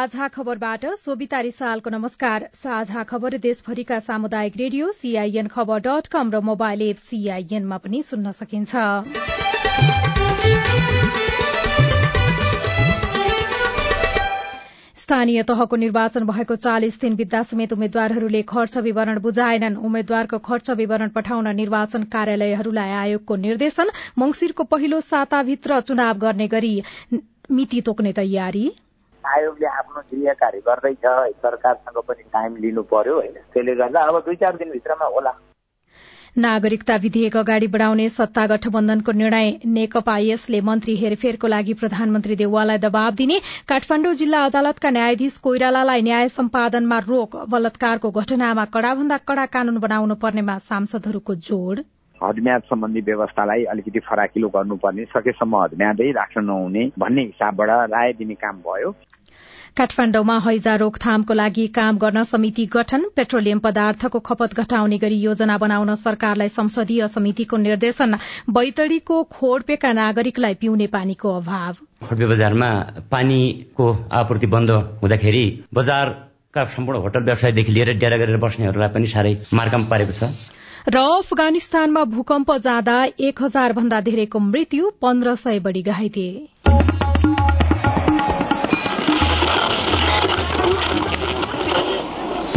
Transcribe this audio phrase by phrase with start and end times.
[0.00, 6.40] साझा खबरबाट सोभिता रिसालको नमस्कार। साझा खबर देशभरिका सामुदायिक radio CIN Khabar dot com र
[6.42, 8.72] मोबाइल एप सीआईएनमा पनि सुन्न सकिन्छ।
[14.96, 21.08] स्थानीय तहको निर्वाचन भएको चालिस दिन बित्दा समेत उम्मेद्वारहरूले खर्च विवरण बुझाएनन्। उम्मेद्वारको खर्च विवरण
[21.14, 26.76] पठाउन निर्वाचन कार्यालयहरूलाई आयोगको निर्देशन मंगिरको पहिलो साताभित्र चुनाव गर्ने गरी
[27.50, 28.70] मिति तोक्ने तयारी।
[29.26, 31.04] आयोगले आफ्नो गृह कार्य गर्दैछ
[31.42, 35.32] सरकारसँग पनि टाइम लिनु पर्यो होइन। त्यसले गर्दा अब दुई चार दिनभित्रमा होला।
[36.38, 43.10] नागरिकता विधेयक अगाडि बढ़ाउने सत्ता गठबन्धनको निर्णय नेकपा यसले मन्त्री हेरफेरको लागि प्रधानमन्त्री देउवालाई दबाव
[43.18, 50.14] दिने काठमाण्डु जिल्ला अदालतका न्यायाधीश कोइरालालाई न्याय सम्पादनमा रोक बलात्कारको घटनामा कड़ाभन्दा कड़ा कानून बनाउनु
[50.22, 51.80] पर्नेमा सांसदहरूको जोड़।
[52.20, 58.56] हदम्याद सम्बन्धी व्यवस्थालाई अलिकति फराकिलो गर्नुपर्ने सकेसम्म हदम्यादै राख्न नहुने भन्ने हिसाबबाट राय दिने काम
[58.66, 58.90] भयो।
[59.76, 65.94] काठमाण्डुमा हैजा रोकथामको लागि काम गर्न समिति गठन पेट्रोलियम पदार्थको खपत घटाउने गरी योजना बनाउन
[65.96, 68.16] सरकारलाई संसदीय समितिको निर्देशन
[68.50, 72.70] बैतडीको खोडपेका नागरिकलाई पिउने पानीको अभाव। खोडपे बजारमा
[73.10, 74.70] पानीको आपूर्ति बन्द
[75.02, 80.32] हुँदाखेरि बजारका सम्पूर्ण होटल व्यवसायदेखि लिएर डेरा गरेर बस्नेहरूलाई पनि साह्रै मार्काम पारेको छ।
[80.88, 86.26] र अफगानिस्तानमा भूकम्प जाँदा एक हजार भन्दा धेरैको मृत्यु पन्ध्र सय बढ़ी घाइते।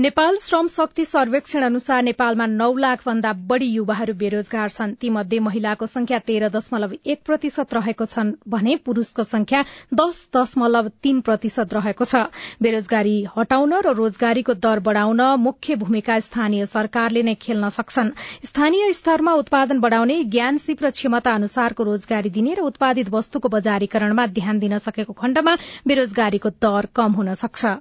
[0.00, 5.86] नेपाल श्रम शक्ति सर्वेक्षण अनुसार नेपालमा नौ लाख भन्दा बढ़ी युवाहरू बेरोजगार छन्। तीमध्ये महिलाको
[5.86, 9.60] संख्या तेह्र दशमलव एक प्रतिशत रहेको छन् भने पुरूषको संख्या
[9.92, 12.16] दश दशमलव तीन प्रतिशत रहेको छ।
[12.62, 18.10] बेरोजगारी हटाउन र रोजगारीको दर बढ़ाउन मुख्य भूमिका स्थानीय सरकारले नै खेल्न सक्छन्।
[18.44, 24.26] स्थानीय स्तरमा उत्पादन बढ़ाउने ज्ञान सिप र क्षमता अनुसारको रोजगारी दिने र उत्पादित वस्तुको बजारीकरणमा
[24.32, 25.56] ध्यान दिन सकेको खण्डमा
[25.86, 27.76] बेरोजगारीको दर कम हुन सक्छ।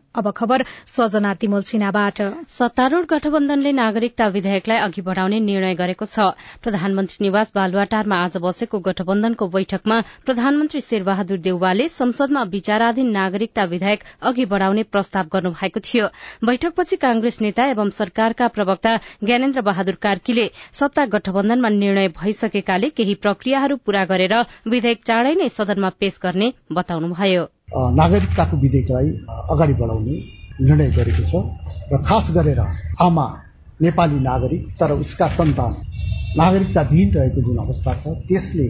[2.09, 6.33] सिन्हाबाट सत्तारूढ़ गठबन्धनले नागरिकता विधेयकलाई अघि बढ़ाउने निर्णय गरेको छ।
[6.63, 14.45] प्रधानमन्त्री निवास बालुवाटारमा आज बसेको गठबन्धनको बैठकमा प्रधानमन्त्री शेरबहादुर देउवाले संसदमा विचाराधीन नागरिकता विधेयक अघि
[14.45, 16.07] बढ़ाउने प्रस्ताव गर्नु भएको थियो।
[16.45, 23.75] बैठकपछि कांग्रेस नेता एवं सरकारका प्रवक्ता ज्ञानेन्द्र बहादुर कार्कीले सत्ता गठबन्धनमा निर्णय भइसकेकाले केही प्रक्रियाहरू
[23.85, 24.35] पूरा गरेर
[24.67, 27.45] विधेयक चाँडै नै सदनमा पेश गर्ने बताउनुभयो।
[27.95, 29.09] नागरिकताको विधेयकलाई
[29.53, 30.15] अगाडि बढ़ाउने
[30.59, 32.59] निर्णय गरेको छ। र खास गरेर
[33.01, 33.27] आमा
[33.79, 35.75] नेपाली नागरिक तर उसका सन्तान
[36.37, 38.67] नागरिकता विहीन रहेको जुन अवस्था छ त्यसले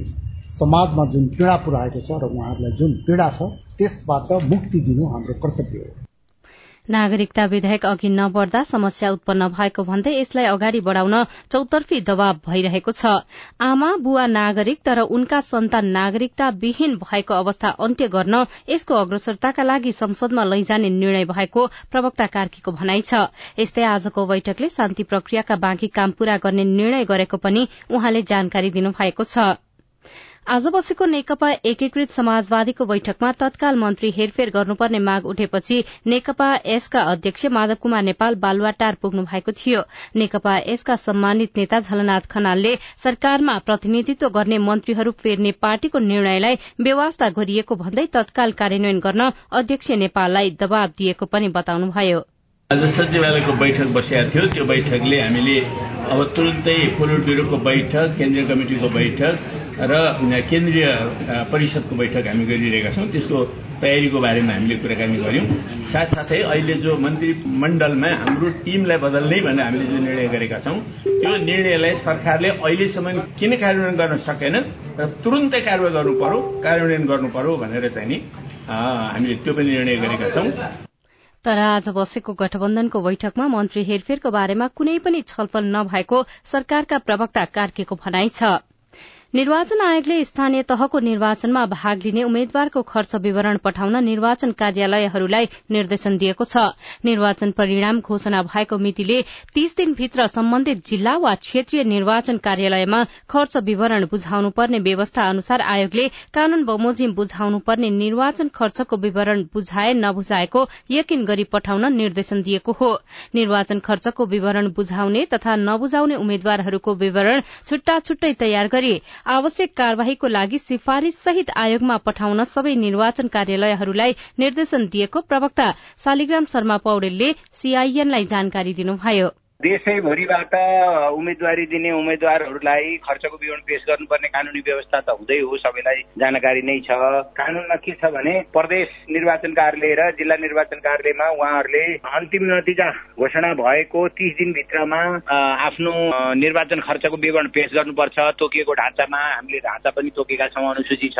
[0.59, 5.79] समाजमा जुन पीड़ा पुर्याएको छ र उहाँहरूलाई जुन पीड़ा छ त्यसबाट मुक्ति दिनु हाम्रो कर्तव्य
[5.79, 6.08] हो।
[6.89, 11.15] नागरिकता विधेयक अघि नबढ़दा समस्या उत्पन्न भएको भन्दै यसलाई अगाडि बढ़ाउन
[11.51, 13.13] चौतर्फी दबाव भइरहेको छ।
[13.61, 19.91] आमा बुवा नागरिक तर उनका सन्तान नागरिकता विहीन भएको अवस्था अन्त्य गर्न यसको अग्रसरताका लागि
[19.93, 23.29] संसदमा लैजाने निर्णय भएको प्रवक्ता कार्कीको भनाइ छ।
[23.59, 29.23] यस्तै आजको बैठकले शान्ति प्रक्रियाका बाँकी काम पूरा गर्ने निर्णय गरेको पनि उहाँले जानकारी दिनुभएको
[29.25, 29.49] छ।
[30.47, 35.77] आज बसेको नेकपा एकीकृत समाजवादीको बैठकमा तत्काल मन्त्री हेरफेर गर्नुपर्ने माग उठेपछि
[36.07, 39.81] नेकपा एसका अध्यक्ष माधव कुमार नेपाल बालुवाटार पुग्नु भएको थियो।
[40.15, 47.75] नेकपा एसका सम्मानित नेता झलनाथ खनालले सरकारमा प्रतिनिधित्व गर्ने मन्त्रीहरू फेर्ने पार्टीको निर्णयलाई बेवास्ता गरिएको
[47.75, 52.25] भन्दै तत्काल कार्यान्वयन गर्न अध्यक्ष नेपाललाई दबाव दिएको पनि बताउनुभयो।
[52.69, 55.57] आज सचिवालयको बैठक बसेका थियो। त्यो बैठकले हामीले
[56.13, 59.33] अब तुरन्तै पोलिट ब्युरोको बैठक केन्द्रीय कमिटिको बैठक
[59.89, 59.93] र
[60.49, 60.85] केन्द्रीय
[61.49, 63.37] परिषदको बैठक हामी गरिरहेका छौँ। त्यसको
[63.81, 65.45] तयारीको बारेमा हामीले कुराकानी गर्यौं
[65.93, 70.77] साथसाथै अहिले जो मन्त्रीमण्डलमा हाम्रो टिमलाई बदल्ने भनेर हामीले जो निर्णय गरेका छौं
[71.09, 73.07] त्यो निर्णयलाई सरकारले अहिलेसम्म
[73.39, 74.55] किन कार्यान्वयन गर्न सकेन
[74.99, 76.37] र तुरन्तै कारवाही गर्नु पर्यो
[76.67, 78.17] कार्यान्वयन गर्नु पर्यो भनेर चाहिँ नि
[78.69, 80.47] हामीले त्यो पनि निर्णय गरेका छौं।
[81.49, 86.17] तर आज बसेको गठबन्धनको बैठकमा मन्त्री हेरफेरको बारेमा कुनै पनि छलफल नभएको
[86.51, 88.51] सरकारका प्रवक्ता कार्कीको भनाइ छ।
[89.33, 96.45] निर्वाचन आयोगले स्थानीय तहको निर्वाचनमा भाग लिने उम्मेद्वारको खर्च विवरण पठाउन निर्वाचन कार्यालयहरूलाई निर्देशन दिएको
[96.45, 96.63] छ।
[97.05, 99.21] निर्वाचन परिणाम घोषणा भएको मितिले
[99.53, 106.07] तीस दिनभित्र सम्बन्धित जिल्ला वा क्षेत्रीय निर्वाचन कार्यालयमा खर्च विवरण बुझाउनु पर्ने व्यवस्था अनुसार आयोगले
[106.33, 112.91] कानून बमोजिम बुझाउनु पर्ने निर्वाचन खर्चको विवरण बुझाए नबुझाएको यकिन गरी पठाउन निर्देशन दिएको हो।
[113.35, 120.57] निर्वाचन खर्चको विवरण बुझाउने तथा नबुझाउने उम्मेद्वारहरूको विवरण छुट्टा छुट्टै तयार गरी आवश्यक कार्यवाहीको लागि
[120.59, 125.71] सिफारिश सहित आयोगमा पठाउन सबै निर्वाचन कार्यालयहरूलाई निर्देशन दिएको प्रवक्ता
[126.05, 130.53] शालिग्राम शर्मा पौडेलले सीआईएनलाई जानकारी दिनुभयो। देशैभरिबाट
[131.13, 136.77] उम्मेद्वारी दिने उम्मेद्वारहरूलाई खर्चको विवरण पेश गर्नुपर्ने कानुनी व्यवस्था त हुँदै हो सबैलाई जानकारी नै
[136.87, 136.95] छ।
[137.35, 142.89] कानुनमा के छ भने प्रदेश निर्वाचन कार्यालय र जिल्ला निर्वाचन कार्यालयमा उहाँहरूले अन्तिम नतिजा
[143.19, 145.93] घोषणा भएको तिस दिनभित्रमा आफ्नो
[146.39, 151.09] निर्वाचन खर्चको विवरण पेश गर्नुपर्छ। तोकिएको ढाँचामा हामीले ढाँचा पनि तोकेका छौँ अनुसूची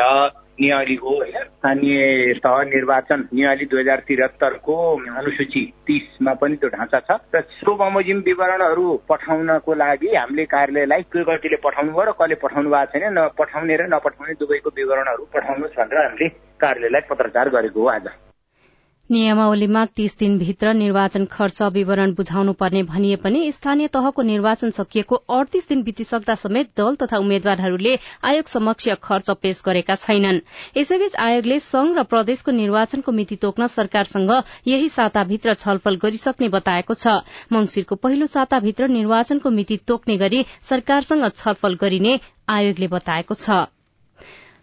[0.60, 1.36] नियालीको होइन?
[1.56, 4.74] स्थानीय तह निर्वाचन नियाली दुई हजार त्रिहत्तरको
[5.16, 11.24] अनुसूची तिसमा पनि त्यो ढाँचा छ। र सो बमोजिम विवरणहरू पठाउनको लागि हामीले कार्यालयलाई के
[11.26, 15.98] कतिले पठाउनु भयो र कसले पठाउनु भएको छैन नपठाउने र नपठाउने दुवैको विवरणहरू पठाउनु भनेर
[15.98, 16.28] हामीले
[16.60, 18.06] कार्यालयलाई पत्रचार गरेको हो आज।
[19.10, 25.68] नियमावलीमा तीस दिनभित्र निर्वाचन खर्च विवरण बुझाउनु पर्ने भनिए पनि स्थानीय तहको निर्वाचन सकिएको अडतीस
[25.68, 30.40] दिन बितिसक्दा समेत दल तथा उम्मेद्वारहरूले आयोग समक्ष खर्च पेश गरेका छैनन्।
[30.76, 34.30] यसैबीच आयोगले संघ र प्रदेशको निर्वाचनको मिति तोक्न सरकारसँग
[34.66, 37.18] यही साताभित्र छलफल गरिसक्ने बताएको छ।
[37.52, 42.18] मंगिरको पहिलो साताभित्र निर्वाचनको मिति तोक्ने गरी सरकारसँग छलफल गरिने
[42.48, 43.66] आयोगले बताएको छ।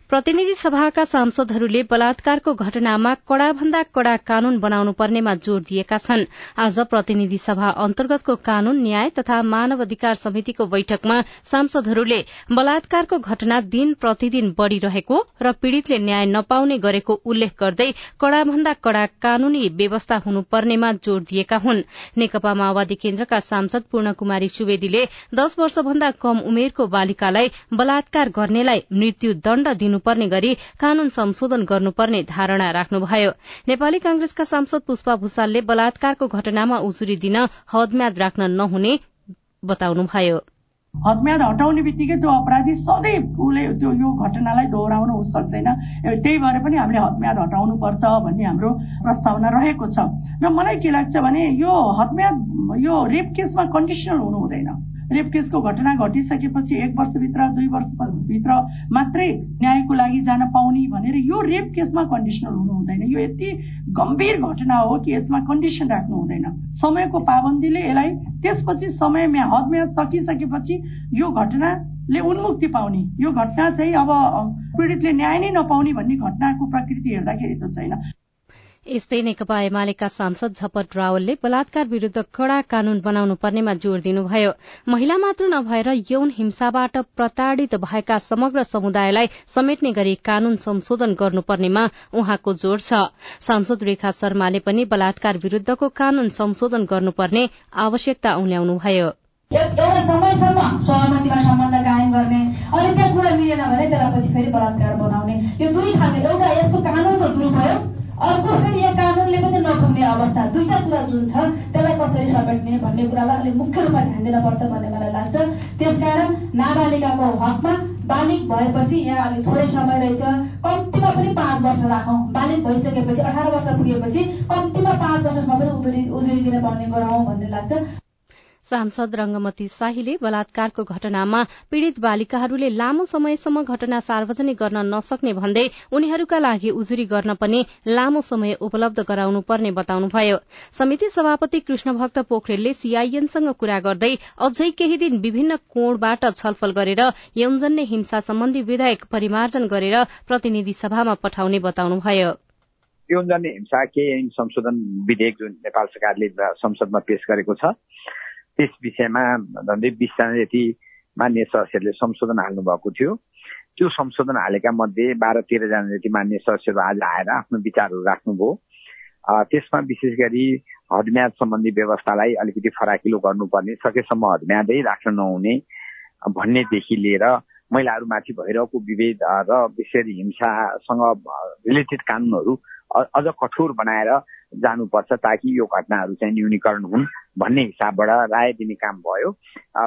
[0.09, 6.24] प्रतिनिधि सभाका सांसदहरूले बलात्कारको घटनामा कड़ाभन्दा कड़ा कानून बनाउनु पर्नेमा जोड़ दिएका छन्।
[6.57, 11.19] आज प्रतिनिधि सभा अन्तर्गतको कानून न्याय तथा मानव अधिकार समितिको बैठकमा
[11.51, 12.19] सांसदहरूले
[12.51, 19.68] बलात्कारको घटना दिन प्रतिदिन बढ़िरहेको र पीड़ितले न्याय नपाउने गरेको उल्लेख गर्दै कड़ाभन्दा कड़ा कानूनी
[19.75, 21.83] व्यवस्था हुनुपर्नेमा जोड़ दिएका हुन्।
[22.18, 25.04] नेकपा माओवादी केन्द्रका सांसद पूर्ण कुमारी सुवेदीले
[25.36, 32.71] दश वर्षभन्दा कम उमेरको बालिकालाई बलात्कार गर्नेलाई मृत्युदण्ड दिनु गर्नुपर्ने गरी कानून संशोधन गर्नुपर्ने धारणा
[32.71, 33.31] राख्नुभयो।
[33.67, 37.35] नेपाली कांग्रेसका सांसद पुष्पा भूषालले बलात्कारको घटनामा उजुरी दिन
[37.73, 38.94] हदम्याद राख्न नहुने
[39.63, 40.38] बताउनुभयो।
[40.94, 45.67] हदम्याद हटाउने बित्तिकै त्यो अपराधी सधैँ उसले त्यो यो घटनालाई दोहोऱ्याउन सक्दैन
[46.23, 48.69] त्यही भएर पनि हामीले हदम्याद हटाउनु पर्छ भन्ने हाम्रो
[49.05, 49.97] प्रस्तावना रहेको छ।
[50.41, 52.35] र मलाई के लाग्छ भने यो हदम्याद
[52.81, 54.69] यो रेप केसमा कन्डिसनल हुनु हुँदैन
[55.12, 58.56] रेप केसको घटना घटिसकेपछि एक वर्षभित्र दुई वर्षभित्र
[58.92, 59.27] मात्रै
[59.62, 63.51] न्यायको लागि जान पाउने भनेर यो रेप केसमा कन्डिसनल हुनु हुँदैन। यो यति
[64.00, 66.45] गम्भीर घटना हो कि यसमा कन्डिसन राख्नु हुँदैन।
[66.81, 68.09] समयको पाबन्दीले यसलाई
[68.44, 70.81] त्यसपछि समय हदम्या सकिसकेपछि
[71.15, 74.12] यो घटनाले उन्मुक्ति पाउने। यो घटना चाहिँ अब
[74.77, 77.94] पीडितले न्याय नै नपाउने भन्ने घटनाको प्रकृति हेर्दाखेरि त छैन।
[78.88, 84.51] यस्तै नेकपा एमालेका सांसद झपट रावलले बलात्कार विरूद्ध कड़ा कानून बनाउनु पर्नेमा जोड़ दिनुभयो।
[84.88, 91.84] महिला मात्र नभएर यौन हिंसाबाट प्रताड़ित भएका समग्र समुदायलाई समेट्ने गरी कानून संशोधन गर्नुपर्नेमा
[92.16, 93.04] उहाँको जोड़ छ।
[93.44, 97.48] सांसद रेखा शर्माले पनि बलात्कार विरूद्धको कानून संशोधन गर्नुपर्ने
[97.86, 99.10] आवश्यकता उन्याउनुभयो
[99.51, 104.95] एउटा समयसम्म सहमतिमा सम्बन्ध कायम गर्ने अनि त्यहाँ कुरा मिलेन भने त्यसलाई पछि फेरि बलात्कार
[104.95, 107.17] बनाउने। यो दुई खाले एउटा यसको दुरूपयोग
[108.18, 111.42] अर्को फेरि यो कानुनले पनि नपुग्ने अवस्था दुईटा कुरा जुन छ
[111.74, 115.36] त्यसलाई कसरी समेट्ने भन्ने कुरालाई अलिक मुख्य रूपमा ध्यान दिनपर्छ भन्ने मलाई लाग्छ।
[115.80, 117.74] त्यसकारण नाबालिकाको हकमा
[118.14, 120.24] बालिक भएपछि यहाँ अलिक थोरै समय रहेछ।
[120.66, 126.09] कम्तीमा पनि पाँच वर्ष राखौँ। बालिक भइसकेपछि अठार वर्ष पुगेपछि कम्तीमा पाँच वर्षसम्म पनि उजुरी
[126.09, 127.74] उजुरी दिन पाउने गराउँ भन्ने लाग्छ।
[128.69, 136.40] सांसद रंगमती शाहीले बलात्कारको घटनामा पीड़ित बालिकाहरूले लामो समयसम्म घटना सार्वजनिक गर्न नसक्ने भन्दै उनीहरूका
[136.40, 140.38] लागि उजुरी गर्न पनि लामो समय उपलब्ध गराउनु पर्ने बताउनुभयो।
[140.78, 147.02] समिति सभापति कृष्ण भक्त पोखरेलले सीआईएनसँग कुरा गर्दै अझै केही दिन विभिन्न कोणबाट छलफल गरेर
[147.38, 152.31] यौनजन्य हिंसा सम्बन्धी विधेयक परिमार्जन गरेर प्रतिनिधि सभामा पठाउने बताउनुभयो।
[153.09, 157.74] यौनजन्य हिंसा के संशोधन विधेयक जुन नेपाल सरकारले संसदमा पेश गरेको छ
[158.57, 159.23] त्यस विषयमा
[159.64, 160.64] झन्डै बिसजना जति
[161.18, 163.16] मान्य सदस्यहरूले संशोधन हाल्नु भएको थियो।
[163.78, 168.49] त्यो संशोधन हालेका मध्ये बाह्र तेह्रजना जति मान्य सदस्यहरू आज आएर आफ्नो विचारहरू राख्नुभयो।
[169.52, 170.45] त्यसमा विशेष गरी
[170.94, 175.56] हदम्याद सम्बन्धी व्यवस्थालाई अलिकति फराकिलो गर्नुपर्ने सकेसम्म हदम्यादै राख्न नहुने
[176.37, 177.26] भन्नेदेखि लिएर
[177.71, 181.04] महिलाहरूमाथि भइरहेको विभेद र विशेष हिंसासँग
[181.68, 182.54] रिलेटेड कानुनहरू
[183.18, 184.11] अझ कठोर बनाएर
[184.54, 187.06] जानुपर्छ ताकि यो घटनाहरू चाहिँ न्यूनीकरण हुन्
[187.39, 189.31] भन्ने हिसाबबाट राय दिने काम भयो।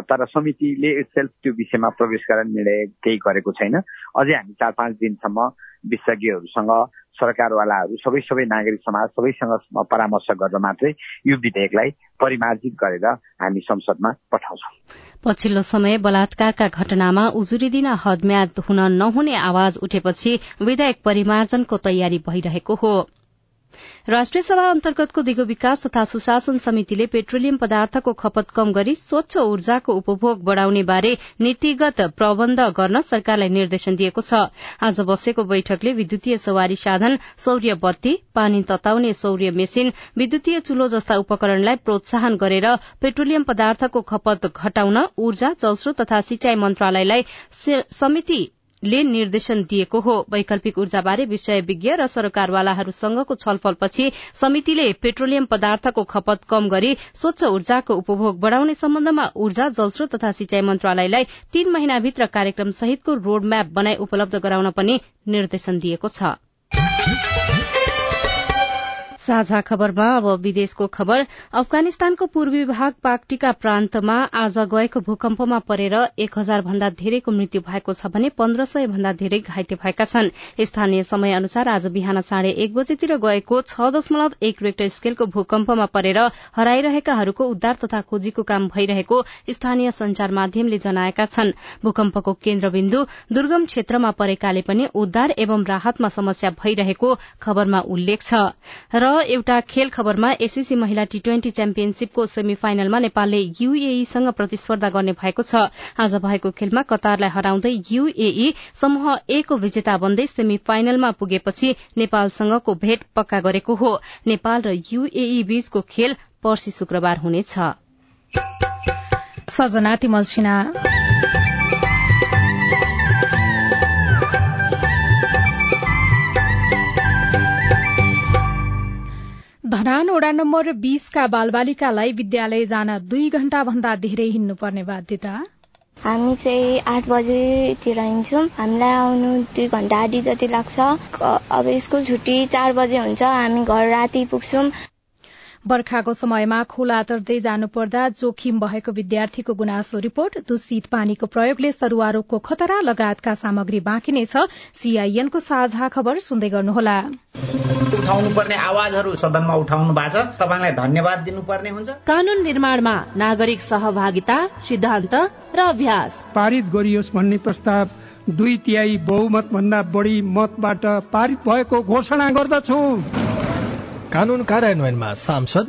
[0.05, 4.97] तर समितिले सेल्फ त्यो विषयमा प्रवेश गरेर निर्णय केही गरेको छैन। अझै हामी चार पाँच
[4.97, 5.51] दिनसम्म
[5.91, 6.73] विशेषज्ञहरूसँग
[7.21, 10.91] सरकारवालाहरू सबै सबै नागरिक समाज सबैसँग परामर्श गरेर मात्रै
[11.27, 11.91] यो विधेयकलाई
[12.21, 13.07] परिमार्जित गरेर
[13.43, 14.73] हामी संसदमा पठाउँछौं।
[15.25, 22.75] पछिल्लो समय बलात्कारका घटनामा उजुरी दिन हदम्याद हुन नहुने आवाज उठेपछि विधेयक परिमार्जनको तयारी भइरहेको
[22.75, 22.93] हो।
[24.09, 29.95] राष्ट्रिय सभा अन्तर्गतको दिगो विकास तथा सुशासन समितिले पेट्रोलियम पदार्थको खपत कम गरी स्वच्छ ऊर्जाको
[30.01, 34.43] उपभोग बढ़ाउने बारे नीतिगत प्रबन्ध गर्न सरकारलाई निर्देशन दिएको छ।
[34.83, 41.17] आज बसेको बैठकले विद्युतीय सवारी साधन सौर्य बत्ती पानी तताउने सौर्य मेसिन विद्युतीय चुलो जस्ता
[41.25, 42.69] उपकरणलाई प्रोत्साहन गरेर
[43.03, 47.25] पेट्रोलियम पदार्थको खपत घटाउन ऊर्जा जलस्रोत तथा सिंचाई मन्त्रालयलाई
[48.01, 48.41] समिति
[48.83, 56.45] ले निर्देशन दिएको हो। वैकल्पिक ऊर्जाबारे विषय विज्ञ र सरकारवालाहरूसँगको छलफलपछि समितिले पेट्रोलियम पदार्थको खपत
[56.49, 62.71] कम गरी स्वच्छ ऊर्जाको उपभोग बढ़ाउने सम्बन्धमा ऊर्जा जलस्रोत तथा सिंचाई मन्त्रालयलाई तीन महिनाभित्र कार्यक्रम
[62.81, 66.37] सहितको रोडम्याप बनाई उपलब्ध गराउन पनि निर्देशन दिएको छ।
[69.31, 76.39] साझा खबरमा अब विदेशको खबर। अफगानिस्तानको पूर्वी भाग पाक्टिका प्रान्तमा आज गएको भूकम्पमा परेर एक
[76.39, 81.03] हजार भन्दा धेरैको मृत्यु भएको छ भने पन्ध्र सय भन्दा धेरै घाइते भएका छन्। स्थानीय
[81.05, 86.19] समय अनुसार आज बिहान साढे एक बजेतिर गएको छ दशमलव एक रेक्टर स्केलको भूकम्पमा परेर
[86.57, 91.53] हराइरहेकाहरूको उद्धार तथा खोजीको काम भइरहेको स्थानीय संचार माध्यमले जनाएका छन्।
[91.85, 98.43] भूकम्पको केन्द्रबिन्दु दुर्गम क्षेत्रमा परेकाले पनि उद्धार एवं राहतमा समस्या भइरहेको खबरमा उल्लेख छ।
[98.97, 105.13] र एउटा खेल खबरमा एससीसी महिला टी ट्वेन्टी च्याम्पियनशीपको सेमी फाइनलमा नेपालले यूएईसँग प्रतिस्पर्धा गर्ने
[105.13, 105.55] भएको छ।
[105.99, 112.75] आज भएको खेलमा कतारलाई हराउँदै यूएई समूह ए को विजेता बन्दै सेमी फाइनलमा पुगेपछि नेपालसँगको
[112.75, 117.59] भेट पक्का गरेको हो। नेपाल र यूएई बीचको खेल पर्सि शुक्रबार हुनेछ।
[129.71, 135.33] धरान वडा नम्बर बीसका बालबालिकालाई विद्यालय जान दुई घण्टा भन्दा धेरै हिँड्नुपर्ने बाध्यता।
[135.97, 140.79] हामी चाहिँ आठ बजेतिर हिँड्छौँ। हामीलाई आउनु दुई घन्टा आधी जति लाग्छ।
[141.59, 144.71] अब स्कुल छुट्टी चार बजे हुन्छ। हामी घर राति पुग्छौँ।
[145.65, 152.39] बर्खाको समयमा खोला तर्दै जानुपर्दा जोखिम भएको विद्यार्थीको गुनासो रिपोर्ट दूषित पानीको प्रयोगले सरूवा रोगको
[152.41, 156.97] खतरा लगायतका सामग्री बाँकी नै छ। सीआईएनको साझा खबर सुन्दै गर्नुहोला।
[158.01, 164.39] उठाउनु पर्ने आवाजहरू सदनमा उठाउनु भएको छ। तपाईँलाई धन्यवाद दिनुपर्ने हुन्छ। कानून निर्माणमा नागरिक सहभागिता
[164.65, 165.15] सिद्धान्त
[165.55, 172.31] र अभ्यास। पारित गरियोस् भन्ने प्रस्ताव दुई तिहाई बहुमत भन्दा बढी मतबाट पारित भएको घोषणा
[172.33, 172.81] गर्दछु।
[174.13, 175.69] कानून कार्यान्वयनमा सांसद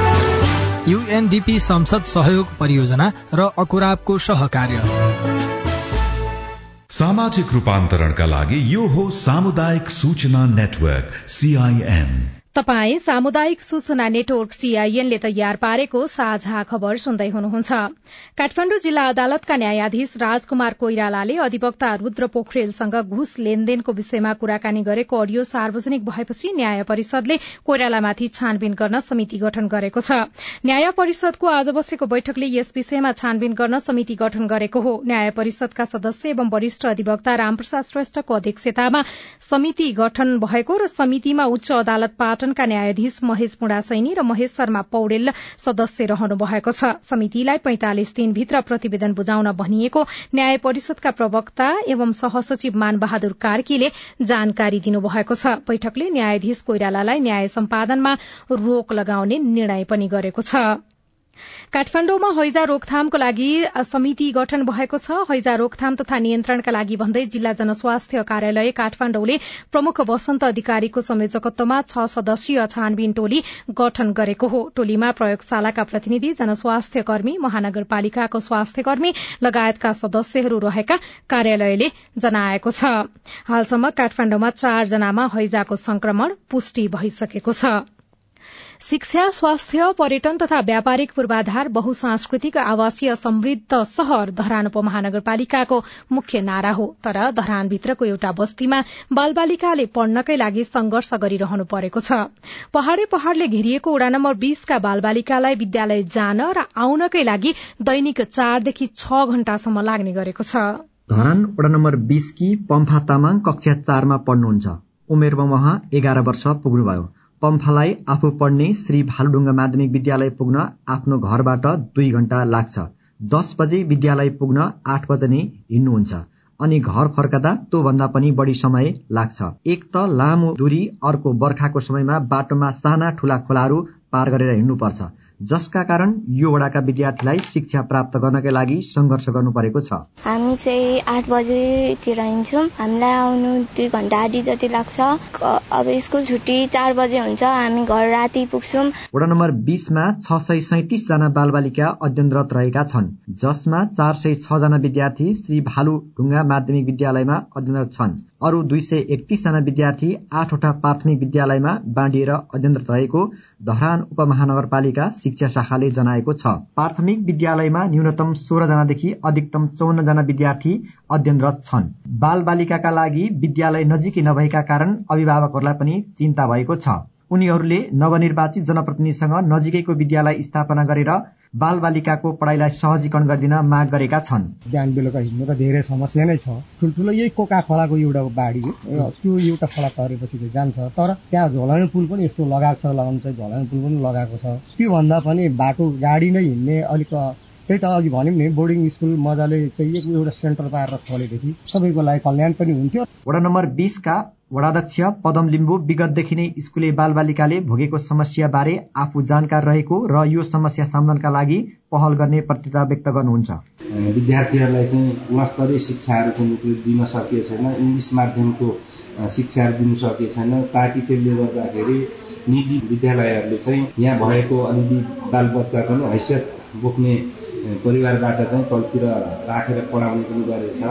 [0.87, 4.81] युएनडिपी संसद सहयोग परियोजना र अकुराबको सहकार्य।
[6.89, 15.55] सामाजिक रूपान्तरणका लागि यो हो सामुदायिक सूचना नेटवर्क सीआईएन तपाई सामुदायिक सूचना नेटवर्क सीआईएनले तयार
[15.57, 17.71] पारेको साझा खबर सुन्दै हुनुहुन्छ।
[18.37, 25.43] काठमाण्डु जिल्ला अदालतका न्यायाधीश राजकुमार कोइरालाले अधिवक्ता रूद्र पोखरेलसँग घुस लेनदेनको विषयमा कुराकानी गरेको अडियो
[25.43, 30.19] सार्वजनिक भएपछि न्याय परिषदले कोइरालामाथि छानबिन गर्न समिति गठन गरेको छ।
[30.65, 35.85] न्याय परिषदको आज बसेको बैठकले यस विषयमा छानबिन गर्न समिति गठन गरेको हो। न्याय परिषदका
[35.93, 39.03] सदस्य एवं वरिष्ठ अधिवक्ता रामप्रसाद श्रेष्ठको अध्यक्षतामा
[39.49, 45.29] समिति गठन भएको र समितिमा उच्च अदालत पाटनका न्यायाधीश महेश मुडासैनी र महेश शर्मा पौडेल
[45.61, 50.01] सदस्य रहनु भएको छ। समितिलाई पैंतालिस दिनभित्र प्रतिवेदन बुझाउन भनिएको
[50.33, 53.91] न्याय परिषदका प्रवक्ता एवं सहसचिव मान बहादुर कार्कीले
[54.25, 58.17] जानकारी दिनुभएको छ। बैठकले न्यायाधीश कोइरालालाई न्याय सम्पादनमा
[58.51, 60.89] रोक लगाउने निर्णय पनि गरेको छ।
[61.73, 63.49] काठमाण्डुमा हैजा रोकथामको लागि
[63.87, 69.37] समिति गठन भएको छ। हैजा रोकथाम तथा नियन्त्रणका लागि भन्दै जिल्ला जनस्वास्थ्य कार्यालय काठमाण्डुले
[69.71, 73.39] प्रमुख वसन्त अधिकारीको संयोजकत्वमा छ सदस्यीय छानबिन टोली
[73.79, 79.13] गठन गरेको हो। टोलीमा प्रयोगशालाका प्रतिनिधि जनस्वास्थ्य कर्मी महानगरपालिकाको स्वास्थ्य कर्मी
[79.43, 80.99] लगायतका सदस्यहरू रहेका
[81.29, 82.91] कार्यालयले जनाएको छ।
[83.47, 87.73] हालसम्म काठमाण्डुमा चारजनामा हैजाको संक्रमण पुष्टि भइसकेको छ।
[88.81, 95.79] शिक्षा स्वास्थ्य पर्यटन तथा व्यापारिक पूर्वाधार बहुसांस्कृतिक आवासीय समृद्ध शहर धरान उपमहानगरपालिकाको
[96.11, 98.81] मुख्य नारा हो। तर धरानभित्रको एउटा बस्तीमा
[99.13, 102.19] बालबालिकाले पढ्नकै लागि संघर्ष गरिरहनु परेको छ।
[102.73, 109.23] पहाड़े पहाड़ले घेरिएको वडा नम्बर बीसका बालबालिकालाई विद्यालय जान र आउनकै लागि दैनिक चारदेखि छ
[109.27, 110.67] घण्टासम्म लाग्ने गरेको छ।
[111.13, 114.77] धरान वडा नम्बर बीसकी पम्फा तामाङ कक्षा चारमा पढ्नुहुन्छ।
[115.09, 117.09] उमेरमा उहाँ एघार वर्ष पुग्नुभयो।
[117.41, 121.63] पम्फालाई आफू पढ्ने श्री भालुढुङ्गा माध्यमिक विद्यालय पुग्न आफ्नो घरबाट
[121.95, 122.83] दुई घण्टा लाग्छ।
[123.33, 125.39] दस बजे विद्यालय पुग्न आठ बजे नै
[125.71, 126.19] हिँड्नुहुन्छ।
[126.59, 132.19] अनि घर फर्कदा त्योभन्दा पनि बढी समय लाग्छ। एक त लामो दूरी अर्को बर्खाको समयमा
[132.35, 133.81] बाटोमा साना ठूला खोलाहरू
[134.11, 135.09] पार गरेर हिँड्नुपर्छ।
[135.49, 139.93] जसका कारण यो वडाका विद्यार्थीलाई शिक्षा प्राप्त गर्नका लागि संघर्ष गर्नु परेको छ।
[140.25, 146.57] हामी चाहिँ आठ बजेतिर हिँड्छौँ। हामीलाई आउनु दुई घन्टा आधी जति लाग्छ। अब स्कुल छुट्टी
[146.67, 151.87] चार बजे हुन्छ। हामी घर राति पुग्छौँ। वडा नम्बर बिसमा छ सय सैतिस जना बालबालिका
[152.01, 157.93] अध्ययनरत रहेका छन्। जसमा चार सय छ जना विद्यार्थी श्री भालु ढुङ्गा माध्यमिक विद्यालयमा अध्ययनरत
[157.93, 163.21] छन्। अरू दुई सय एकतिस जना विद्यार्थी आठवटा प्राथमिक विद्यालयमा बाँडिएर अध्ययनरत रहेको
[163.63, 170.73] धरान उपमहानगरपालिका शिक्षा शाखाले जनाएको छ। प्राथमिक विद्यालयमा न्यूनतम सोह्र जनादेखि अधिकतम चौन्न जना विद्यार्थी
[171.11, 176.99] अध्ययनरत छन्। बाल बालिकाका लागि विद्यालय नजिकै नभएका कारण अभिभावकहरूलाई पनि चिन्ता भएको छ।
[177.31, 181.11] उनीहरूले नवनिर्वाचित जनप्रतिनिधिसँग नजिकैको विद्यालय स्थापना गरेर
[181.61, 186.37] बाल बालिकाको पढाइलाई सहजीकरण गरिदिन माग गरेका छन्। बिहान बेलुका हिँड्नु त धेरै समस्या नै
[186.37, 191.49] छ। ठुल्ठुलो यही कोका खोलाको एउटा बाढी त्यो एउटा खोला तरेपछि चाहिँ जान्छ। तर त्यहाँ
[191.49, 194.45] झोलाउने पुल पनि यस्तो लगाएको छ लगाउनु चाहिँ झोलाउने पुल पनि लगाएको छ।
[194.77, 197.13] त्योभन्दा पनि बाटो गाडी नै हिँड्ने अलिक
[197.67, 202.19] त्यही त अघि भन्यौँ नि बोर्डिङ स्कुल मजाले चाहिँ एउटा सेन्टर पारेर खोलेदेखि सबैको लागि
[202.27, 204.15] कल्याण पनि हुन्थ्यो। वडा नम्बर बिसका
[204.51, 210.43] वडाध्यक्ष पदम लिम्बू विगतदेखि नै स्कुले बालबालिकाले भोगेको समस्या बारे आफू जानकार रहेको र यो
[210.45, 211.59] समस्या समाधानका लागि
[211.91, 213.49] पहल गर्ने प्रतिता व्यक्त गर्नुहुन्छ।
[214.17, 218.67] विद्यार्थीहरूलाई चाहिँ गुणस्तरीय शिक्षाहरू चाहिँ दिन सकिएको छैन इङ्ग्लिस माध्यमको
[219.37, 221.97] शिक्षाहरू दिनु सकिएको छैन ताकि त्यसले गर्दाखेरि
[222.49, 224.99] निजी विद्यालयहरूले चाहिँ यहाँ भएको अलिअलि
[225.31, 227.15] बाल बच्चा पनि हैसियत बोक्ने
[227.87, 229.09] परिवारबाट चाहिँ तलतिर
[229.47, 230.83] राखेर पढाउने पनि गरेछ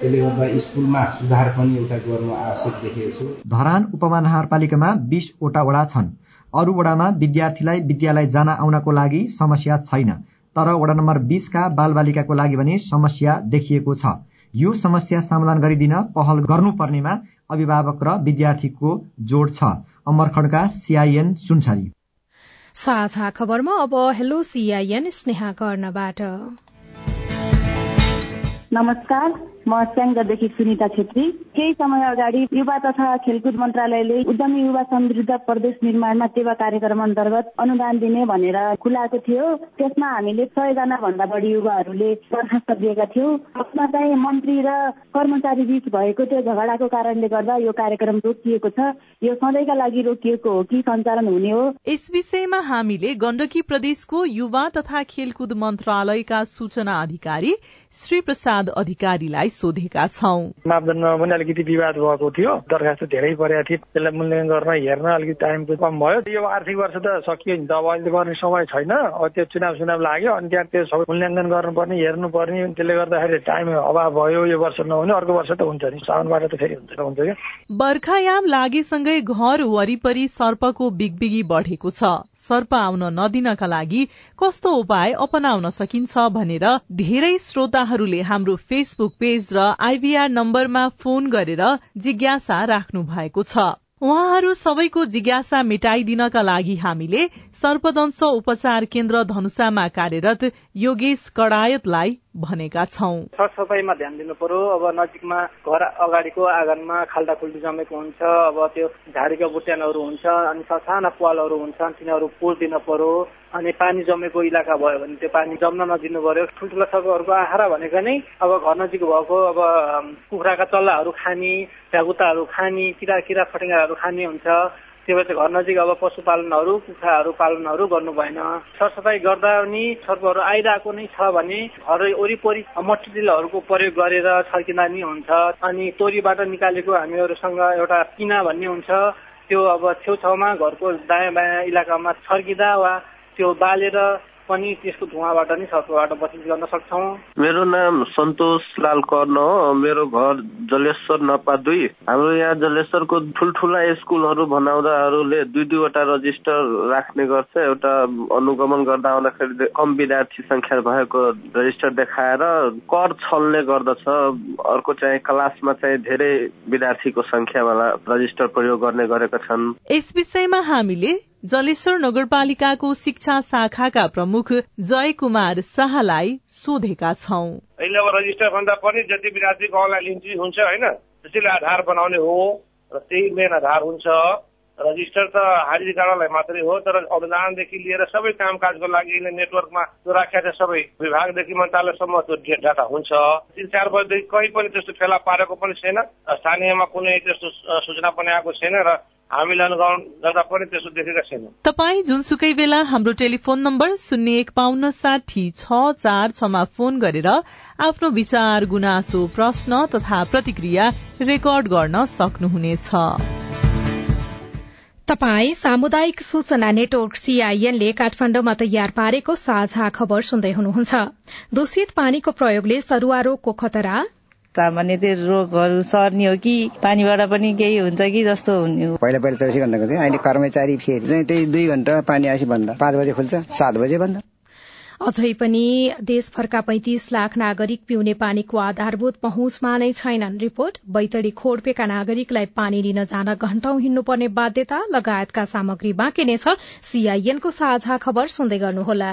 [0.00, 6.12] त्यसले गर्दा स्कुलमा सुधार पनि एउटा गर्नु आवश्यक देखेको छु। धरान उपमहानगरपालिकामा बिसवटा वडा छन्।
[6.52, 10.10] अरू वडामा विद्यार्थीलाई विद्यालय जान आउनको लागि समस्या छैन।
[10.56, 14.12] तर वडा नम्बर बिसका बालबालिकाको लागि भने समस्या देखिएको छ।
[14.54, 17.14] यो समस्या समाधान गरिदिन पहल गर्नुपर्नेमा
[17.50, 18.90] अभिभावक र विद्यार्थीको
[19.30, 19.72] जोड छ।
[20.06, 21.90] अमरखण्डका सिआइएन सुनसरी।
[22.74, 26.22] साझा खबरमा अब हेलो सिआइएन स्नेहा कर्णबाट।
[28.72, 35.30] नमस्कार। म स्याङ्जादेखि सुनिता छेत्री। केही समय अगाडि युवा तथा खेलकुद मन्त्रालयले उद्यमी युवा समृद्ध
[35.46, 41.52] प्रदेश निर्माणमा सेवा कार्यक्रम अन्तर्गत अनुदान दिने भनेर खुलाएको थियो। त्यसमा हामीले सयजना भन्दा बढी
[41.52, 43.38] युवाहरूले दरखास्त दिएका थियौँ।
[43.84, 44.70] चाहिँ मन्त्री र
[45.14, 50.50] कर्मचारी बीच भएको त्यो झगडाको कारणले गर्दा यो कार्यक्रम रोकिएको छ। यो सधैँका लागि रोकिएको
[50.50, 51.62] हो कि सञ्चालन हुने हो?
[51.88, 57.54] यस विषयमा हामीले गण्डकी प्रदेशको युवा तथा खेलकुद मन्त्रालयका सूचना अधिकारी
[57.94, 63.76] श्री प्रसाद अधिकारीलाई सोधेका छौं। मापदण्डमा पनि अलिकति विवाद भएको थियो। दरखास्त धेरै परेका थिए
[63.76, 67.72] त्यसलाई मूल्याङ्कन गर्न हेर्न अलिकति टाइम कम भयो। यो आर्थिक वर्ष त सकियो नि त।
[67.72, 71.46] अब अहिले गर्ने समय छैन। अब त्यो चुनाव चुनाव लाग्यो। अनि त्यहाँ त्यो सबै मूल्याङ्कन
[71.54, 75.98] गर्नुपर्ने हेर्नुपर्ने त्यसले गर्दाखेरि टाइम अभाव भयो। यो वर्ष नहुने अर्को वर्ष त हुन्छ नि।
[76.04, 77.34] साउनबाट त फेरि हुन्छ हुन्छ क्या?
[77.80, 82.14] बर्खायाम लागेसँगै घर वरिपरि सर्पको बिगबिगी बढेको छ।
[82.44, 84.00] सर्प आउन नदिनका लागि
[84.38, 91.62] कस्तो उपाय अपनाउन सकिन्छ भनेर धेरै श्रोताहरूले हाम्रो फेसबुक पेज र आइभीआर नम्बरमा फोन गरेर
[91.98, 97.22] जिज्ञासा राख्नु भएको छ। उहाँहरू सबैको जिज्ञासा मेटाइदिनका लागि हामीले
[97.54, 100.42] सर्पदंश उपचार केन्द्र धनुषामा कार्यरत
[100.76, 107.60] योगेश कडायतलाई भनेका छौं। सरसफाइमा ध्यान दिनु पर्यो। अब नजिकमा घर अगाडिको आँगनमा खाल्टा खुल्टी
[107.60, 112.54] जमेको हुन्छ। अब त्यो झाडीका बुट्यानहरू हुन्छ अनि साना पालहरू हुन्छन् तिनीहरू पुर
[112.88, 113.12] पर्यो।
[113.54, 118.00] अनि पानी जमेको इलाका भयो भने त्यो पानी जम्न नदिनु पर्यो। ठुल्ठुला सर्पहरूको आहारा भनेको
[118.02, 119.58] नै अब घर नजिक भएको अब
[120.30, 121.52] कुखुराका चल्लाहरू खाने
[121.92, 124.46] भ्यागुताहरू खाने किरा किरा फटेङ्गाहरू खाने हुन्छ।
[125.06, 128.38] त्यो भएर घर नजिक अब पशुपालनहरू कुखुराहरू पालनहरू गर्नु भएन।
[128.74, 135.00] सरसफाइ गर्दा पनि सर्पहरू आइरहेको नै छ भने घर वरिपरि मटेरियलहरूको प्रयोग गरेर छर्किँदा नि
[135.04, 135.30] हुन्छ।
[135.62, 138.90] अनि तोरीबाट निकालेको हामीहरूसँग एउटा पिना भन्ने हुन्छ।
[139.44, 142.92] त्यो अब छेउछाउमा घरको दायाँ बायाँ इलाकामा छर्किँदा वा
[143.36, 143.98] त्यो बालेर
[144.44, 147.04] पनि त्यसको धुवाबाट नै सर्पबाट बचित गर्न सक्छौँ।
[147.40, 150.34] मेरो नाम सन्तोष लाल कर्ण हो। मेरो घर
[150.68, 156.60] जलेश्वर नपा दुई। हाम्रो यहाँ जलेश्वरको ठुल्ठुला स्कुलहरू भनाउँदाहरूले दुई दुईवटा रजिस्टर
[156.92, 157.94] राख्ने गर्छ। एउटा
[158.36, 161.20] अनुगमन गर्दा आउँदाखेरि कम विद्यार्थी संख्या भएको
[161.56, 162.44] रजिस्टर देखाएर
[162.84, 164.04] कर छलले गर्दछ।
[164.76, 166.32] अर्को चाहिँ क्लासमा चाहिँ धेरै
[166.68, 171.12] विद्यार्थीको संख्यावाला रजिस्टर प्रयोग गर्ने गरेका छन्। यस विषयमा हामीले
[171.44, 174.52] जलेश्वर नगरपालिकाको शिक्षा शाखाका प्रमुख
[174.82, 180.58] जय कुमार शाहलाई सोधेका छौं। अहिले अब रजिस्टर भन्दा पनि जति विद्यार्थीको अनलाइन इन्ट्री हुन्छ
[180.60, 182.38] होइन त्यसैले आधार बनाउने हो
[182.92, 184.06] र त्यही मेन आधार हुन्छ।
[184.78, 185.92] रजिस्टर त हाजिरी
[186.32, 192.20] मात्रै हो तर अनुदानदेखि लिएर सबै कामकाजको लागि नेटवर्कमा जो राखेका छ सबै विभागदेखि मन्त्रालयसम्म
[192.24, 193.10] त्यो डाटा हुन्छ।
[193.52, 196.00] तिन चार बजीदेखि कहीँ पनि त्यस्तो फेला पारेको पनि छैन
[196.40, 197.48] स्थानीयमा कुनै त्यस्तो
[197.84, 198.96] सूचना पनि आएको छैन र
[199.30, 204.50] हामीले अनुगमन गर्दा पनि त्यसो देखेका छैनौँ। तपाई जुनसुकै बेला हाम्रो टेलिफोन नम्बर शून्य एक
[204.56, 207.28] पाउन्न साठी छ चार छमा फोन गरेर
[207.82, 210.88] आफ्नो विचार गुनासो प्रश्न तथा प्रतिक्रिया
[211.22, 212.88] रेकर्ड गर्न सक्नुहुनेछ।
[215.08, 220.92] तपाई सामुदायिक सूचना नेटवर्क सीआईएनले काठमाण्डुमा तयार पारेको साझा खबर सुन्दै हुनुहुन्छ।
[221.54, 223.96] दूषित पानीको प्रयोगले सरूवा रोगको खतरा
[224.54, 229.18] सामान्य त्यो रोगहरू सर्ने हो कि पानीबाट पनि केही हुन्छ कि जस्तो हुने हो। पहिला
[229.18, 232.94] पहिला चौबिस घन्टाको थियो। अहिले कर्मचारी फेरि चाहिँ त्यही दुई घन्टा पानी आएपछि बन्द। पाँच
[232.94, 234.22] बजे खुल्छ सात बजे बन्द।
[235.02, 235.64] अझै पनि
[236.02, 242.82] देशभरका पैंतिस लाख नागरिक पिउने पानीको आधारभूत पहुँचमा नै छैनन्। रिपोर्ट बैतडी खोडपेका नागरिकलाई पानी
[242.82, 249.12] लिन जान घण्टौं हिँड्नुपर्ने बाध्यता लगायतका सामग्री बाँकी नै छ। सीआईएनको साझा खबर सुन्दै गर्नुहोला।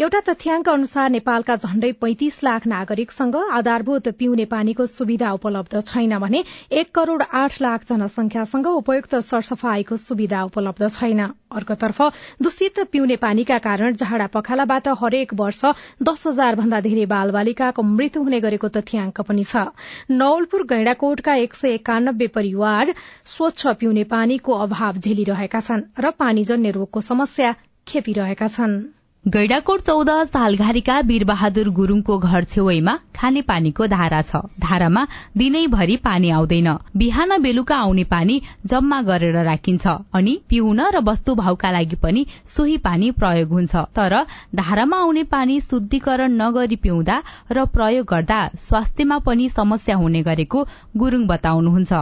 [0.00, 6.42] एउटा तथ्याङ्क अनुसार नेपालका झण्डै पैंतिस लाख नागरिकसँग आधारभूत पिउने पानीको सुविधा उपलब्ध छैन भने
[6.80, 11.20] एक करोड़ आठ लाख जनसंख्यासँग उपयुक्त सरसफाईको सुविधा उपलब्ध छैन।
[11.52, 12.02] अर्कोतर्फ
[12.42, 15.64] दूषित पिउने पानीका कारण झाडा पखालाबाट हरेक वर्ष
[16.02, 19.64] दस हजार भन्दा धेरै बाल बालिकाको मृत्यु हुने गरेको तथ्याङ्क पनि छ।
[20.12, 22.94] नवलपुर गैंडाकोटका एक सय एकानब्बे परिवार
[23.32, 27.54] स्वच्छ पिउने पानीको अभाव झेलिरहेका छन् र पानीजन्य रोगको समस्या
[27.86, 28.80] खेपिरहेका छन्।
[29.24, 35.02] गैडाकोट चौध सालघारीका वीरबहादुर गुरूङको घर छेउमा खानेपानीको धारा छ। धारामा
[35.36, 41.70] दिनैभरि पानी आउँदैन। बिहान बेलुका आउने पानी जम्मा गरेर राखिन्छ अनि पिउन र वस्तु भाउका
[41.70, 44.14] लागि पनि सोही पानी प्रयोग हुन्छ। तर
[44.56, 47.16] धारामा आउने पानी शुद्धिकरण नगरी पिउँदा
[47.52, 50.64] र प्रयोग गर्दा स्वास्थ्यमा पनि समस्या हुने गरेको
[50.96, 51.92] गुरूङ बताउनुहुन्छ।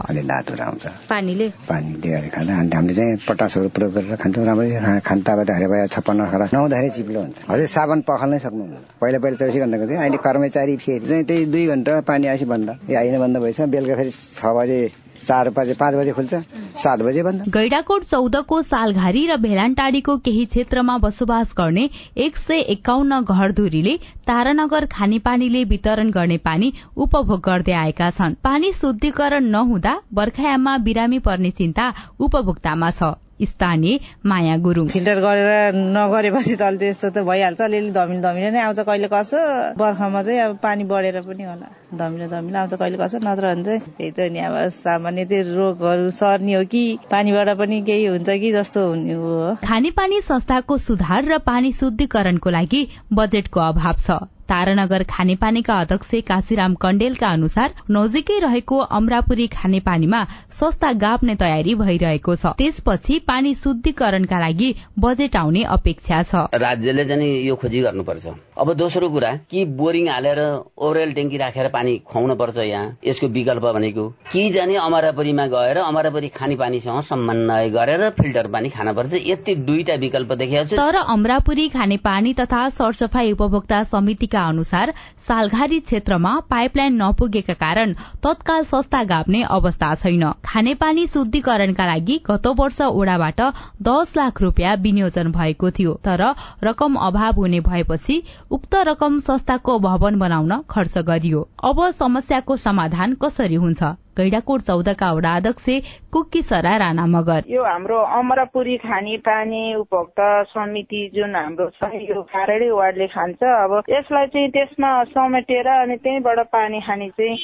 [1.11, 1.47] पानीले?
[1.67, 9.19] हामीले चाहिँ पटासहरू प्रयोग गरेर खान्छौँ। राम्ररी छप्पन्न चिप्लो हुन्छ। अझै साबन पखाल्नै सक्नुहुन्न पहिला
[9.19, 13.19] पहिला चौबिस घन्टाको थियो। अहिले कर्मचारी फेरि। चाहिँ त्यही दुई घन्टा पानी आएपछि बन्द। आइन
[13.19, 14.79] बन्द भएछ बेलुका फेरि छ बजे
[15.19, 16.35] चार बजे पाँच बजे खुल्छ।
[16.79, 23.21] सात बजे बन्द। गैडाकोट चौधको सालघारी र भेलानटाडीको केही क्षेत्रमा बसोबास गर्ने एक सय एकाउन्न
[23.23, 23.95] घरधुरीले
[24.29, 31.51] तारानगर खानेपानीले वितरण गर्ने पानी उपभोग गर्दै आएका छन्। पानी शुद्धिकरण नहुँदा बर्खायाममा बिरामी पर्ने
[31.53, 37.91] चिन्ता उपभोक्तामा छ। स्थानीय माया गुरूङ। फिल्टर गरेर नगरेपछि त अहिले त्यस्तो त भइहाल्छ। अलिअलि
[37.91, 39.39] धमिलो धमिलो नै आउँछ कहिले कसो।
[39.79, 43.81] बर्खामा चाहिँ अब पानी बढेर पनि होला। धमिलो धमिलो आउँछ कहिले कसो। नत्र भने चाहिँ
[43.99, 48.53] त्यही त नि अब सामान्य त्यो रोगहरू सर्ने हो कि। पानीबाट पनि केही हुन्छ कि
[48.53, 52.81] जस्तो हुने हो। खानेपानी संस्थाको सुधार र पानी शुद्धिकरणको लागि
[53.13, 60.21] बजेटको अभाव छ। तारानगर खानेपानीका अध्यक्ष काशीराम कण्डेलका अनुसार नजिकै रहेको अमरापुरी खानेपानीमा
[60.61, 67.03] सस्ता गाप्ने तयारी भइरहेको छ। त्यसपछि पानी शुद्धिकरणका लागि बजेट आउने अपेक्षा छ। राज्यले
[67.47, 68.27] यो खोजी गर्नुपर्छ।
[68.59, 70.39] अब दोस्रो कुरा कि बोरिङ हालेर
[70.83, 72.87] ओरेल ट्याङ्की राखेर पानी खुवाउन पर्छ यहाँ?
[73.07, 78.93] यसको विकल्प भनेको कि जाने अमरापुरीमा गएर अमरापुरी खाने पानीसँग समन्वय गरेर फिल्टर पानी खान
[78.95, 84.93] पर्छ। यति दुईटा विकल्प देखिएको छु। तर अमरापुरी खानेपानी तथा सरसफाई उपभोक्ता समितिका अनुसार
[85.29, 87.95] सालघारी क्षेत्रमा पाइपलाइन नपुगेका कारण
[88.27, 93.41] तत्काल सस्ता गाप्ने अवस्था छैन। खानेपानी शुद्धिकरणका लागि गत वर्ष ओडाबाट
[93.83, 96.27] दस लाख रूपियाँ विनियोजन भएको थियो। तर
[96.65, 103.55] रकम अभाव हुने भएपछि उक्त रकम संस्थाको भवन बनाउन खर्च गरियो। अब समस्याको समाधान कसरी
[103.55, 103.83] हुन्छ?
[104.19, 105.67] गैडाकोट चौधका वडा अध्यक्ष
[106.13, 112.71] कुक्कीसरा राणा मगर यो हाम्रो अमरापुरी खाने पानी उपभोक्ता समिति जुन हाम्रो छ यो कारणै
[112.71, 117.37] वार्डले खान्छ अब यसलाई चाहिँ त्यसमा समेटेर अनि त्यहीँबाट पानी खाने चाहिँ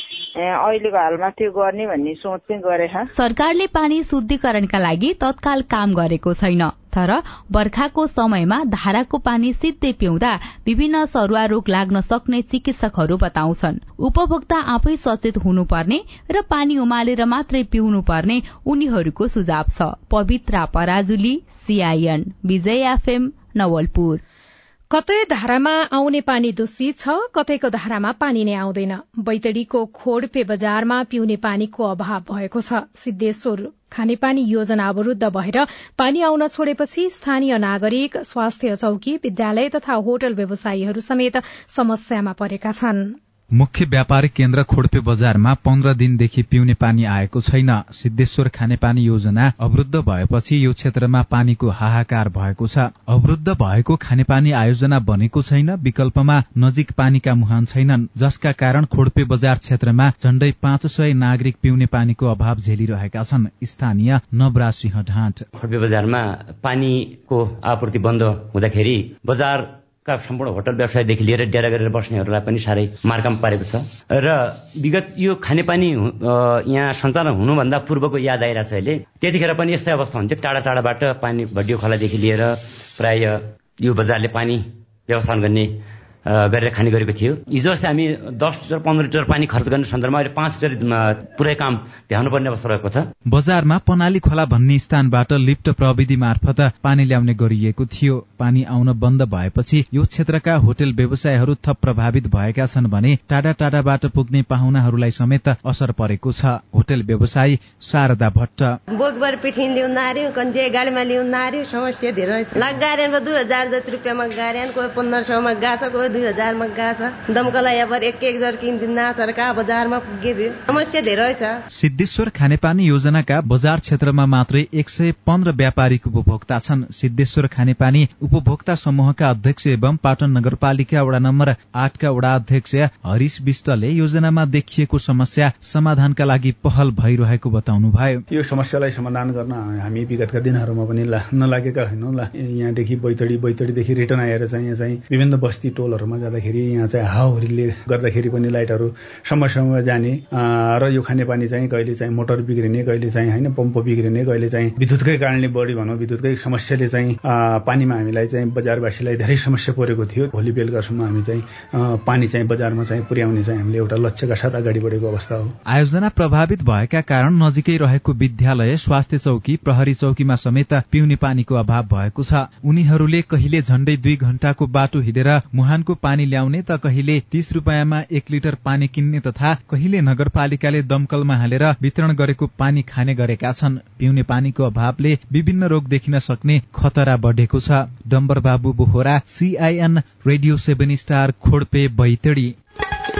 [0.51, 6.33] अहिलेको हालमा त्यो गर्ने भन्ने सोच चाहिँ गरे सरकारले पानी शुद्धिकरणका लागि तत्काल काम गरेको
[6.35, 6.63] छैन।
[6.95, 7.13] तर
[7.53, 10.33] बर्खाको समयमा धाराको पानी सिधै पिउँदा
[10.67, 15.99] विभिन्न सरुवा रोग लाग्न सक्ने चिकित्सकहरू बताउँछन्। उपभोक्ता आफै सचेत हुनुपर्ने
[16.31, 21.35] र पानी उमालेर मात्रै पिउनु पर्ने उनीहरूको सुझाव छ। Pavitra Parajuli
[21.67, 24.21] CIN Vijay FM Nawalpur.
[24.91, 31.37] कतै धारामा आउने पानी दूषित छ कतैको धारामा पानी नै आउँदैन। बैतडीको खोडपे बजारमा पिउने
[31.47, 33.63] पानीको अभाव भएको छ सिद्धेश्वर
[33.95, 35.67] खानेपानी योजना अवरूद्ध भएर
[35.99, 41.43] पानी आउन छोडेपछि स्थानीय नागरिक स्वास्थ्य चौकी विद्यालय तथा होटल व्यवसायीहरू समेत
[41.77, 48.49] समस्यामा परेका छनृ। मुख्य व्यापारिक केन्द्र खोडपे बजारमा पन्ध्र दिनदेखि पिउने पानी आएको छैन। सिद्धेश्वर
[48.49, 52.79] खानेपानी योजना अवरूद्ध भएपछि यो क्षेत्रमा पानीको हाहाकार भएको छ।
[53.09, 59.59] अवरूद्ध भएको खानेपानी आयोजना बनेको छैन। विकल्पमा नजिक पानीका मुहान छैनन्। जसका कारण खोडपे बजार
[59.59, 65.79] क्षेत्रमा झण्डै पाँच सय नागरिक पिउने पानीको अभाव झेलिरहेका छन्। स्थानीय नवरा सिंह ढाँट। खोडपे
[65.79, 66.25] बजारमा
[66.63, 72.85] पानीको आपूर्ति बन्द हुँदाखेरि बजार का सम्पूर्ण होटल व्यवसायदेखि लिएर डेरा गरेर बस्नेहरूलाई पनि साह्रै
[73.09, 73.81] मार्काम पारेको छ।
[74.13, 74.29] र
[74.77, 75.89] विगत यो खानेपानी
[76.69, 81.01] यहाँ सञ्चालन हुनुभन्दा पूर्वको याद आइरहेको छ अहिले। त्यतिखेर पनि यस्तै अवस्था हुन्थ्यो। टाढा टाढाबाट
[81.25, 82.43] पानी भडियो खोलादेखि लिएर
[83.01, 83.25] प्राय
[83.81, 84.57] यो बजारले पानी
[85.09, 85.65] व्यवस्थापन गर्ने
[86.27, 90.19] गरेर खाने गरेको थियो। हिजो अस्ति हामी दस लिटर पन्ध्र लिटर पानी खर्च गर्ने सन्दर्भमा
[90.19, 91.75] अहिले पाँच लिटर पुरै काम
[92.09, 92.97] भ्याउनु पर्ने अवस्था रहेको छ।
[93.29, 99.23] बजारमा पनाली खोला भन्ने स्थानबाट लिफ्ट प्रविधि मार्फत पानी ल्याउने गरिएको थियो। पानी आउन बन्द
[99.29, 105.49] भएपछि यो क्षेत्रका होटल व्यवसायहरू थप प्रभावित भएका छन् भने टाढा टाढाबाट पुग्ने पाहुनाहरूलाई समेत
[105.65, 111.65] असर परेको छ। होटल व्यवसायी शारदा भट्ट। बोकबर पिठिन ल्याउन आर्यो कन्जे गाडीमा ल्याउन आर्यो
[111.67, 116.67] समस्या धेरै लगाएर दुई हजार जति रुपियाँमा गाड्यान कोही पन्ध्र सौमा गएको कोही दुई हजारमा
[116.73, 120.33] गएको छ। दमकलाई अब एक एक हजार किनिदिन्न सरकार बजारमा पुगे
[120.67, 126.85] समस्या धेरै छ। सिद्धेश्वर खानेपानी योजनाका बजार क्षेत्रमा मात्रै एक सय पन्ध्र व्यापारिक उपभोक्ता छन्।
[126.95, 132.75] सिद्धेश्वर खानेपानी उपभोक्ता समूहका अध्यक्ष एवं पाटन नगरपालिका वडा नम्बर आठका वडा अध्यक्ष
[133.05, 139.53] हरिश विष्टले योजनामा देखिएको समस्या समाधानका लागि पहल भइरहेको बताउनु भयो यो समस्यालाई समाधान गर्न
[139.81, 145.41] हामी विगतका दिनहरूमा पनि नलागेका होइनौँ। यहाँदेखि बैतडी बैतडीदेखि रिटर्न आएर चाहिँ यहाँ चाहिँ विभिन्न
[145.41, 145.71] बस्ती
[146.05, 148.89] टोलहरूमा जाँदाखेरि यहाँ चाहिँ हावाहुरीले गर्दाखेरि पनि लाइटहरू
[149.25, 153.79] समय समयमा जाने र यो खानेपानी चाहिँ कहिले चाहिँ मोटर बिग्रिने कहिले चाहिँ होइन पम्प
[153.79, 159.37] बिग्रिने कहिले चाहिँ विद्युतकै कारणले बढी भनौँ विद्युतकै समस्याले चाहिँ पानीमा हामीलाई चाहिँ बजारवासीलाई धेरै
[159.37, 161.43] समस्या परेको थियो। भोलि बेलुकासम्म हामी चाहिँ
[162.05, 166.09] पानी चाहिँ बजारमा चाहिँ पुर्याउने चाहिँ हामीले एउटा लक्ष्यका साथ अगाडि बढेको अवस्था हो। आयोजना
[166.09, 172.23] प्रभावित भएका कारण नजिकै रहेको विद्यालय स्वास्थ्य चौकी प्रहरी चौकीमा समेत पिउने पानीको अभाव भएको
[172.23, 178.01] छ। उनीहरूले कहिले झण्डै दुई घण्टाको बाटो हिँडेर मुहानको पानी ल्याउने त कहिले तीस रूपियाँमा
[178.11, 183.79] एक लिटर पानी किन्ने तथा कहिले नगरपालिकाले दमकलमा हालेर वितरण गरेको पानी खाने गरेका छन्।
[183.99, 190.57] पिउने पानीको अभावले विभिन्न रोग देखिन सक्ने खतरा बढेको छ। Dambar Babu Bohara CIN radio
[190.59, 192.55] seven star Khodpe Baitadi.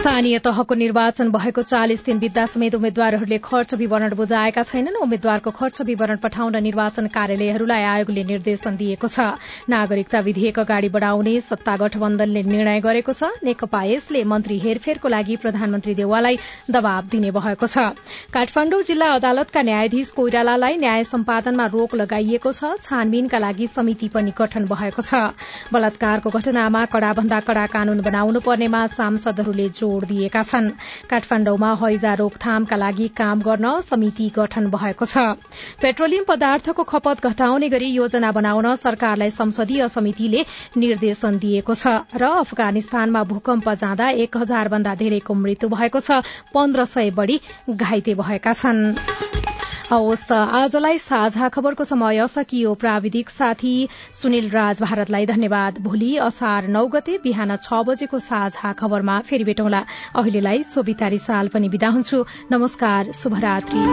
[0.05, 5.81] स्थानीय तहको निर्वाचन भएको चालिस दिन बित्दा समेत उम्मेद्वारहरूले खर्च विवरण बुझाएका छैनन्। उम्मेद्वारको खर्च
[5.81, 9.33] विवरण पठाउन निर्वाचन कार्यालयहरूलाई आयोगले निर्देशन दिएको छ।
[9.65, 15.95] नागरिकता विधेयक अगाडि बढ़ाउने सत्ता गठबन्धनले निर्णय गरेको छ। नेकपा यसले मन्त्री हेरफेरको लागि प्रधानमन्त्री
[15.95, 16.37] देवाललाई
[16.69, 17.97] दबाव दिने भएको छ।
[18.29, 24.69] काठमाण्डु जिल्ला अदालतका न्यायाधीश कोइरालालाई न्याय सम्पादनमा रोक लगाइएको छ। छानबिनका लागि समिति पनि गठन
[24.69, 25.33] भएको छ।
[25.73, 30.69] बलात्कारको घटनामा कड़ाभन्दा कड़ा कानून बनाउनु पर्नेमा सांसदहरूले जोड़ दिएका छन्।
[31.09, 35.17] काठमाण्डुमा हैजा रोकथामका लागि काम गर्न समिति गठन भएको छ।
[35.81, 40.45] पेट्रोलियम पदार्थको खपत घटाउने गरी योजना बनाउन सरकारलाई संसदीय समितिले
[40.77, 46.21] निर्देशन दिएको छ र अफगानिस्तानमा भूकम्प जाँदा एक हजार भन्दा धेरैको मृत्यु भएको छ।
[46.53, 49.54] पन्ध्र सय बढ़ी घाइते भएका छन्।
[49.85, 53.73] हवस् आजलाई साझा खबरको समय सकियो। प्राविधिक साथी
[54.13, 59.85] सुनिल राज भारतलाई धन्यवाद। भोलि असार नौ गते बिहान छ बजेको साझा खबरमा फेरि भेटौँला।
[60.15, 63.83] अहिलेलाई सोभिता रिसाल पनि विदा हुन्छु। नमस्कार शुभरात्री।